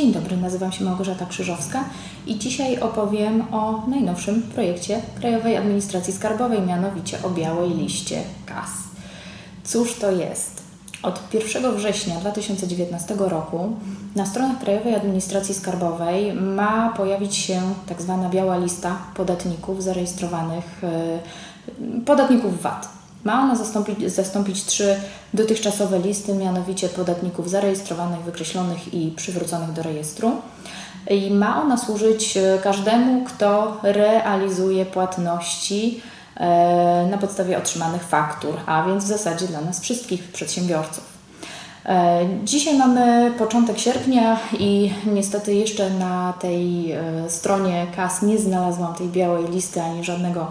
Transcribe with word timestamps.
Dzień 0.00 0.12
dobry, 0.12 0.36
nazywam 0.36 0.72
się 0.72 0.84
Małgorzata 0.84 1.26
Krzyżowska 1.26 1.84
i 2.26 2.38
dzisiaj 2.38 2.78
opowiem 2.78 3.54
o 3.54 3.86
najnowszym 3.86 4.42
projekcie 4.42 5.02
Krajowej 5.20 5.56
Administracji 5.56 6.12
Skarbowej, 6.12 6.62
mianowicie 6.62 7.18
o 7.22 7.30
białej 7.30 7.70
liście 7.70 8.22
KAS. 8.46 8.70
Cóż 9.64 9.94
to 9.94 10.10
jest? 10.10 10.62
Od 11.02 11.34
1 11.34 11.76
września 11.76 12.14
2019 12.14 13.14
roku 13.18 13.76
na 14.16 14.26
stronach 14.26 14.58
Krajowej 14.58 14.94
Administracji 14.94 15.54
Skarbowej 15.54 16.32
ma 16.32 16.92
pojawić 16.96 17.36
się 17.36 17.60
tak 17.88 18.02
zwana 18.02 18.28
biała 18.28 18.56
lista 18.56 18.98
podatników 19.14 19.82
zarejestrowanych, 19.82 20.84
e, 20.84 21.18
podatników 22.06 22.62
VAT. 22.62 22.99
Ma 23.24 23.42
ona 23.42 23.56
zastąpić, 23.56 24.12
zastąpić 24.12 24.64
trzy 24.64 24.96
dotychczasowe 25.34 25.98
listy, 25.98 26.34
mianowicie 26.34 26.88
podatników 26.88 27.50
zarejestrowanych, 27.50 28.20
wykreślonych 28.20 28.94
i 28.94 29.10
przywróconych 29.16 29.72
do 29.72 29.82
rejestru. 29.82 30.32
I 31.10 31.30
ma 31.30 31.62
ona 31.62 31.76
służyć 31.76 32.36
e, 32.36 32.58
każdemu, 32.62 33.24
kto 33.24 33.76
realizuje 33.82 34.86
płatności 34.86 36.00
e, 36.36 37.06
na 37.10 37.18
podstawie 37.18 37.58
otrzymanych 37.58 38.02
faktur, 38.02 38.54
a 38.66 38.86
więc 38.86 39.04
w 39.04 39.08
zasadzie 39.08 39.46
dla 39.46 39.60
nas 39.60 39.80
wszystkich 39.80 40.32
przedsiębiorców. 40.32 41.04
E, 41.86 42.20
dzisiaj 42.44 42.78
mamy 42.78 43.32
początek 43.38 43.78
sierpnia 43.78 44.38
i 44.58 44.92
niestety 45.06 45.54
jeszcze 45.54 45.90
na 45.90 46.32
tej 46.32 46.94
stronie 47.28 47.86
KAS 47.96 48.22
nie 48.22 48.38
znalazłam 48.38 48.94
tej 48.94 49.08
białej 49.08 49.48
listy 49.48 49.82
ani 49.82 50.04
żadnego 50.04 50.50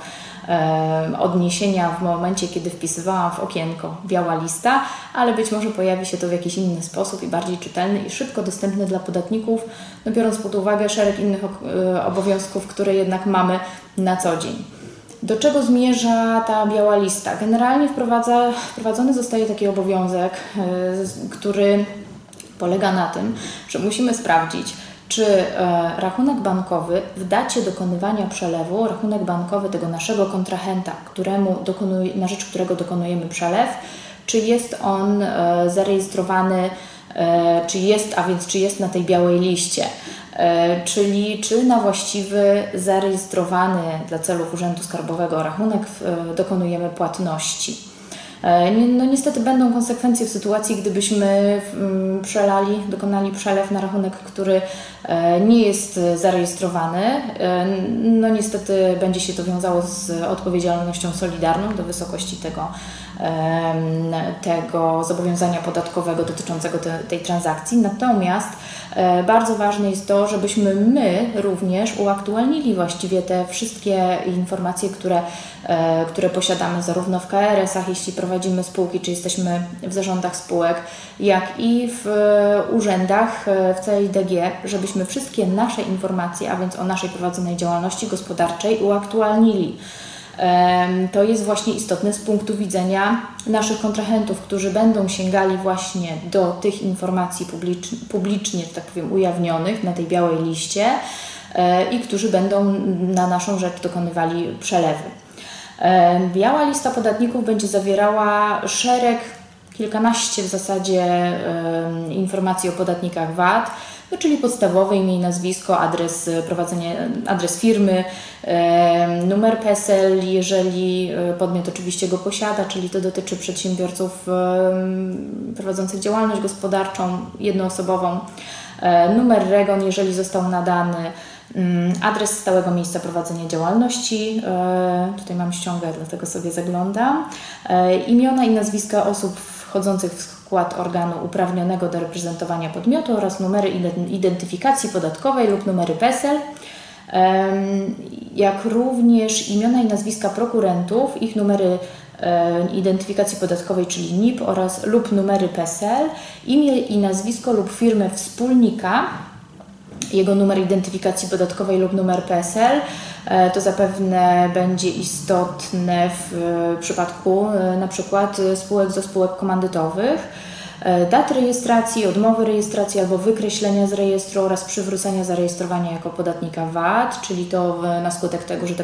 odniesienia 1.20 1.90
w 1.90 2.02
momencie, 2.02 2.48
kiedy 2.48 2.70
wpisywałam 2.70 3.32
w 3.32 3.40
okienko 3.40 3.96
biała 4.06 4.36
lista, 4.36 4.82
ale 5.14 5.34
być 5.34 5.52
może 5.52 5.70
pojawi 5.70 6.06
się 6.06 6.18
to 6.18 6.28
w 6.28 6.32
jakiś 6.32 6.58
inny 6.58 6.84
sposób 6.84 7.24
i 7.24 7.28
bardziej 7.28 7.58
czytelny 7.58 8.00
i 8.00 8.10
szybko 8.10 8.44
dostępny 8.44 8.86
dla 8.86 9.00
podatników, 9.00 9.62
no 10.06 10.12
biorąc 10.12 10.38
pod 10.38 10.56
uwagę 10.56 10.90
szereg 10.90 11.20
innych 11.20 11.44
e, 11.44 12.06
obowiązków, 12.06 12.68
które 12.68 12.94
jednak 12.94 13.26
mamy 13.26 13.60
na 13.98 14.18
co 14.18 14.38
dzień. 14.38 14.64
Do 15.24 15.38
czego 15.38 15.64
zmierza 15.64 16.44
ta 16.48 16.66
biała 16.66 16.98
lista? 16.98 17.36
Generalnie 17.36 17.90
wprowadza, 17.90 18.52
wprowadzony 18.52 19.14
zostaje 19.14 19.46
taki 19.46 19.68
obowiązek, 19.68 20.34
e, 20.58 20.62
który 21.30 21.86
polega 22.60 22.92
na 22.92 23.08
tym, 23.08 23.36
że 23.70 23.80
musimy 23.80 24.14
sprawdzić, 24.14 24.74
czy 25.10 25.26
e, 25.26 25.46
rachunek 25.98 26.38
bankowy 26.38 27.02
w 27.18 27.28
dacie 27.28 27.62
dokonywania 27.62 28.28
przelewu, 28.28 28.88
rachunek 28.88 29.24
bankowy 29.24 29.70
tego 29.70 29.88
naszego 29.88 30.26
kontrahenta, 30.26 30.92
któremu 31.06 31.56
na 32.16 32.28
rzecz 32.28 32.46
którego 32.46 32.76
dokonujemy 32.76 33.26
przelew, 33.26 33.70
czy 34.26 34.38
jest 34.38 34.78
on 34.84 35.22
e, 35.22 35.70
zarejestrowany, 35.70 36.70
e, 37.16 37.66
czy 37.68 37.78
jest, 37.78 38.14
a 38.18 38.24
więc 38.24 38.48
czy 38.48 38.58
jest 38.60 38.80
na 38.80 38.90
tej 38.90 39.04
białej 39.04 39.40
liście, 39.40 39.86
czyli 40.86 41.42
czy 41.42 41.64
na 41.64 41.80
właściwy, 41.80 42.64
zarejestrowany 42.74 43.84
dla 44.08 44.20
celów 44.20 44.54
Urzędu 44.54 44.84
Skarbowego 44.84 45.44
rachunek 45.44 45.82
dokonujemy 46.36 46.90
płatności. 46.90 47.89
E, 48.44 48.72
no 48.72 49.06
niestety 49.06 49.40
będą 49.40 49.74
konsekwencje 49.74 50.26
w 50.26 50.30
sytuacji, 50.30 50.76
gdybyśmy 50.76 51.62
mm, 51.74 52.22
przelali, 52.22 52.78
dokonali 52.90 53.32
przelew 53.32 53.72
na 53.72 53.82
rachunek, 53.82 54.14
który 54.14 54.62
e, 55.04 55.42
nie 55.42 55.62
jest 55.62 56.00
zarejestrowany. 56.16 57.06
E, 57.06 57.66
no 58.04 58.30
niestety 58.30 58.98
będzie 59.00 59.20
się 59.20 59.34
to 59.34 59.44
wiązało 59.44 59.82
z 59.82 60.10
odpowiedzialnością 60.24 61.12
solidarną 61.12 61.76
do 61.76 61.84
wysokości 61.84 62.36
tego, 62.36 62.68
tego 64.42 65.04
zobowiązania 65.04 65.58
podatkowego 65.58 66.24
dotyczącego 66.24 66.78
te, 66.78 67.00
tej 67.00 67.20
transakcji. 67.20 67.78
Natomiast 67.78 68.50
bardzo 69.28 69.56
ważne 69.56 69.90
jest 69.90 70.08
to, 70.08 70.28
żebyśmy 70.28 70.76
my 70.76 71.30
również 71.36 71.98
uaktualnili 71.98 72.74
właściwie 72.76 73.22
te 73.22 73.46
wszystkie 73.48 74.18
informacje, 74.26 74.90
które, 74.90 75.22
które 76.08 76.30
posiadamy 76.30 76.82
zarówno 76.82 77.20
w 77.20 77.28
KRS-ach, 77.28 77.90
jeśli 77.90 78.14
prowadzimy 78.14 78.64
spółki, 78.64 79.00
czy 79.00 79.12
jesteśmy 79.12 79.62
w 79.84 79.94
zarządach 79.94 80.36
spółek, 80.36 80.78
jak 81.20 81.44
i 81.58 81.90
w 82.04 82.08
urzędach 82.72 83.48
e, 83.48 83.74
w 83.74 83.86
CIDG, 83.86 84.52
żebyśmy 84.66 85.06
wszystkie 85.06 85.48
nasze 85.48 85.82
informacje, 85.82 86.52
a 86.52 86.56
więc 86.56 86.76
o 86.76 86.84
naszej 86.84 87.10
prowadzonej 87.10 87.58
działalności 87.58 88.08
gospodarczej 88.08 88.78
uaktualnili. 88.78 89.78
To 91.12 91.24
jest 91.24 91.46
właśnie 91.46 91.74
istotne 91.74 92.14
z 92.14 92.20
punktu 92.20 92.58
widzenia 92.58 93.22
naszych 93.48 93.82
kontrahentów, 93.82 94.40
którzy 94.40 94.72
będą 94.72 95.08
sięgali 95.08 95.58
właśnie 95.58 96.14
do 96.32 96.52
tych 96.52 96.82
informacji 96.82 97.46
publicznie, 97.46 97.98
publicznie 98.10 98.64
że 98.64 98.70
tak 98.70 98.84
powiem, 98.84 99.14
ujawnionych 99.14 99.84
na 99.84 99.94
tej 99.94 100.06
białej 100.06 100.44
liście 100.44 100.86
e, 101.56 101.92
i 101.92 102.00
którzy 102.00 102.30
będą 102.30 102.64
na 102.98 103.28
naszą 103.28 103.60
rzecz 103.60 103.82
dokonywali 103.82 104.58
przelewy. 104.60 105.04
Biała 106.34 106.64
lista 106.64 106.92
podatników 106.92 107.46
będzie 107.46 107.68
zawierała 107.68 108.62
szereg, 108.68 109.18
kilkanaście 109.74 110.44
w 110.44 110.48
zasadzie 110.48 111.06
informacji 112.10 112.70
o 112.70 112.72
podatnikach 112.72 113.36
VAT, 113.36 113.72
no, 114.12 114.18
czyli 114.18 114.38
podstawowe 114.38 114.96
imię 114.96 115.16
i 115.16 115.20
nazwisko, 115.20 115.80
adres 115.80 116.30
prowadzenie, 116.48 117.10
adres 117.28 117.60
firmy, 117.60 118.04
numer 119.28 119.60
PESEL, 119.60 120.26
jeżeli 120.26 121.12
e, 121.12 121.34
podmiot 121.34 121.68
oczywiście 121.68 122.08
go 122.08 122.18
posiada, 122.18 122.66
czyli 122.66 122.90
to 122.90 123.02
dotyczy 123.02 123.38
przedsiębiorców 123.38 124.26
prowadzących 125.56 126.00
działalność 126.00 126.42
gospodarczą 126.42 127.18
jednoosobową, 127.40 128.20
e, 128.82 129.16
numer 129.16 129.50
REGON, 129.50 129.84
jeżeli 129.84 130.14
został 130.14 130.50
nadany, 130.50 131.12
Mm, 131.56 131.94
adres 132.02 132.30
stałego 132.30 132.72
miejsca 132.72 133.00
prowadzenia 133.00 133.48
działalności. 133.48 134.42
E, 134.46 135.14
tutaj 135.18 135.36
mam 135.36 135.54
ściągę, 135.54 135.88
dlatego 135.98 136.26
sobie 136.26 136.52
zaglądam. 136.52 137.26
E, 137.66 137.98
imiona 137.98 138.46
i 138.46 138.50
nazwiska 138.50 139.06
osób 139.08 139.40
wchodzących 139.40 140.12
w 140.12 140.39
skład 140.50 140.80
organu 140.80 141.26
uprawnionego 141.26 141.88
do 141.90 142.00
reprezentowania 142.00 142.70
podmiotu 142.70 143.18
oraz 143.18 143.40
numery 143.40 143.70
identyfikacji 144.10 144.90
podatkowej 144.90 145.48
lub 145.48 145.66
numery 145.66 145.94
PESEL 145.94 146.38
jak 148.36 148.66
również 148.66 149.50
imiona 149.50 149.82
i 149.82 149.86
nazwiska 149.86 150.30
prokurentów, 150.30 151.22
ich 151.22 151.36
numery 151.36 151.78
identyfikacji 152.74 153.38
podatkowej, 153.38 153.86
czyli 153.86 154.14
NIP 154.14 154.42
oraz 154.42 154.86
lub 154.86 155.12
numery 155.12 155.48
PESEL, 155.48 156.10
imię 156.46 156.78
i 156.78 156.98
nazwisko 156.98 157.54
lub 157.54 157.72
firmę 157.72 158.10
wspólnika 158.10 159.08
jego 160.14 160.36
numer 160.36 160.58
identyfikacji 160.58 161.30
podatkowej 161.30 161.80
lub 161.80 161.94
numer 161.94 162.24
PESEL. 162.24 162.82
E, 163.26 163.52
to 163.52 163.62
zapewne 163.62 164.50
będzie 164.54 164.90
istotne 164.90 166.10
w 166.10 166.36
przypadku 166.80 167.48
e, 167.50 167.78
na 167.78 167.88
przykład 167.88 168.38
spółek 168.56 168.92
ze 168.92 169.02
spółek 169.02 169.32
komandytowych. 169.36 170.28
E, 170.82 171.06
dat 171.06 171.32
rejestracji, 171.32 172.08
odmowy 172.08 172.46
rejestracji 172.46 173.00
albo 173.00 173.18
wykreślenia 173.18 173.88
z 173.88 173.94
rejestru 173.94 174.42
oraz 174.42 174.64
przywrócenia 174.64 175.24
zarejestrowania 175.24 175.92
jako 175.92 176.10
podatnika 176.10 176.66
VAT, 176.66 177.22
czyli 177.22 177.46
to 177.46 177.82
na 178.04 178.12
skutek 178.12 178.44
tego, 178.44 178.68
że 178.68 178.76
te, 178.76 178.84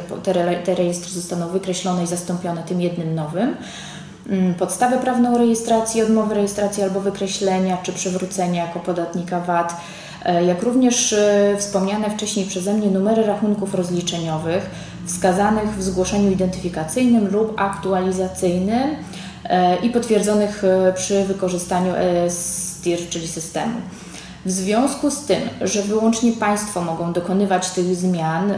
te 0.64 0.76
rejestry 0.76 1.12
zostaną 1.12 1.48
wykreślone 1.48 2.04
i 2.04 2.08
zastąpione 2.08 2.64
tym 2.64 2.82
jednym 2.82 3.16
nowym 3.16 3.56
mm, 4.30 4.54
podstawę 4.54 4.98
prawną 4.98 5.38
rejestracji, 5.38 6.04
odmowy 6.04 6.36
rejestracji 6.36 6.84
albo 6.84 7.00
wykreślenia 7.00 7.78
czy 7.84 7.94
przywrócenia 7.94 8.66
jako 8.66 8.80
podatnika 8.80 9.40
VAT 9.40 9.74
E, 9.74 10.05
jak 10.34 10.64
również 10.64 11.14
e, 11.14 11.56
wspomniane 11.58 12.10
wcześniej 12.10 12.46
przeze 12.46 12.74
mnie 12.74 12.88
numery 12.88 13.24
rachunków 13.24 13.76
rozliczeniowych 13.76 14.70
wskazanych 15.06 15.78
w 15.78 15.84
zgłoszeniu 15.84 16.32
identyfikacyjnym 16.32 17.28
lub 17.28 17.54
aktualizacyjnym 17.58 18.96
e, 19.44 19.76
i 19.76 19.90
potwierdzonych 19.90 20.64
przy 20.96 21.24
wykorzystaniu 21.24 21.94
STIR, 22.30 23.10
czyli 23.10 23.28
systemu. 23.28 23.82
W 24.46 24.52
związku 24.52 25.12
z 25.12 25.26
tym, 25.26 25.42
że 25.62 25.82
wyłącznie 25.82 26.32
Państwo 26.32 26.82
mogą 26.82 27.14
dokonywać 27.14 27.70
tych 27.70 27.96
zmian 27.96 28.54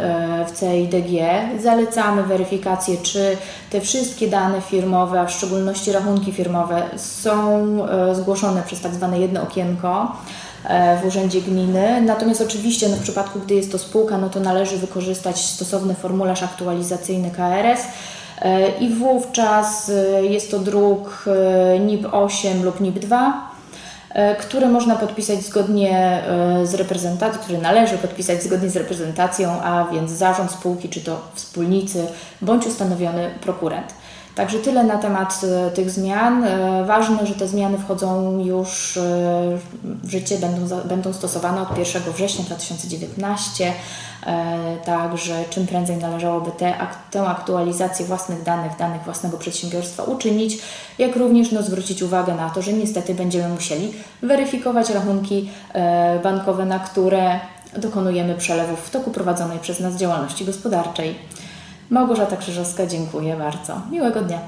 w 0.47 0.59
CIDG, 0.59 1.21
zalecamy 1.61 2.23
weryfikację, 2.23 2.97
czy 2.97 3.37
te 3.69 3.81
wszystkie 3.81 4.27
dane 4.27 4.61
firmowe, 4.61 5.21
a 5.21 5.25
w 5.25 5.31
szczególności 5.31 5.91
rachunki 5.91 6.31
firmowe, 6.31 6.83
są 6.97 7.67
zgłoszone 8.13 8.63
przez 8.63 8.81
tak 8.81 8.93
zwane 8.93 9.19
jedno 9.19 9.41
okienko 9.41 10.17
E, 10.46 10.46
w 11.01 11.05
Urzędzie 11.05 11.41
Gminy. 11.41 12.01
Natomiast 12.01 12.41
oczywiście 12.41 12.89
no 12.89 12.95
w 12.95 13.01
przypadku, 13.01 13.39
gdy 13.39 13.55
jest 13.55 13.71
to 13.71 13.77
spółka, 13.77 14.17
no 14.17 14.29
to 14.29 14.39
należy 14.39 14.77
wykorzystać 14.77 15.39
stosowny 15.39 15.93
formularz 15.93 16.43
aktualizacyjny 16.43 17.31
KRS. 17.31 17.81
E, 18.41 18.69
I 18.69 18.89
wówczas 18.89 19.89
e, 19.89 20.25
jest 20.25 20.51
to 20.51 20.59
druk 20.59 21.25
NIP 21.79 22.13
8 22.13 22.63
lub 22.63 22.81
NIP 22.81 22.99
2, 22.99 23.51
który 24.39 24.67
można 24.67 24.95
podpisać 24.95 25.41
zgodnie 25.41 26.23
z 26.63 26.73
reprezentacją, 26.73 27.41
który 27.41 27.57
należy 27.57 27.97
podpisać 27.97 28.43
zgodnie 28.43 28.69
z 28.69 28.75
reprezentacją, 28.75 29.61
a 29.63 29.87
więc 29.91 30.11
zarząd 30.11 30.51
spółki, 30.51 30.89
czy 30.89 31.01
to 31.01 31.21
wspólnicy, 31.35 32.07
bądź 32.41 32.67
ustanowiony 32.67 33.29
prokurent. 33.41 33.93
Także 34.37 34.59
tyle 34.59 34.83
na 34.83 34.97
temat 34.97 35.41
e, 35.67 35.71
tych 35.71 35.91
zmian. 35.91 36.43
E, 36.43 36.85
Ważne, 36.85 37.27
że 37.27 37.33
te 37.33 37.47
zmiany 37.47 37.77
wchodzą 37.77 38.39
już 38.39 38.97
e, 38.97 39.01
w 39.83 40.09
życie, 40.09 40.37
będą, 40.37 40.81
będą 40.85 41.13
stosowane 41.13 41.61
od 41.61 41.77
1 41.77 42.01
września 42.13 42.45
2019. 42.45 43.73
E, 44.25 44.77
Także 44.85 45.43
czym 45.49 45.67
prędzej 45.67 45.97
należałoby 45.97 46.51
te, 46.51 46.73
tę 47.11 47.21
aktualizację 47.21 48.05
własnych 48.05 48.43
danych, 48.43 48.71
danych 48.79 49.03
własnego 49.03 49.37
przedsiębiorstwa 49.37 50.03
uczynić, 50.03 50.57
jak 50.97 51.15
również 51.15 51.51
no, 51.51 51.63
zwrócić 51.63 52.01
uwagę 52.01 52.35
na 52.35 52.49
to, 52.49 52.61
że 52.61 52.73
niestety 52.73 53.13
będziemy 53.13 53.49
musieli 53.49 53.93
weryfikować 54.21 54.89
rachunki 54.89 55.49
bankowe, 56.23 56.65
na 56.65 56.79
które 56.79 57.39
dokonujemy 57.77 58.35
przelewów 58.35 58.79
w 58.79 58.89
toku 58.89 59.11
prowadzonej 59.11 59.59
przez 59.59 59.79
nas 59.79 59.95
działalności 59.95 60.45
gospodarczej. 60.45 61.15
Małgorzata 61.89 62.37
Krzyżowska, 62.37 62.85
dziękuję 62.85 63.35
bardzo. 63.35 63.81
Miłego 63.91 64.21
dnia. 64.21 64.39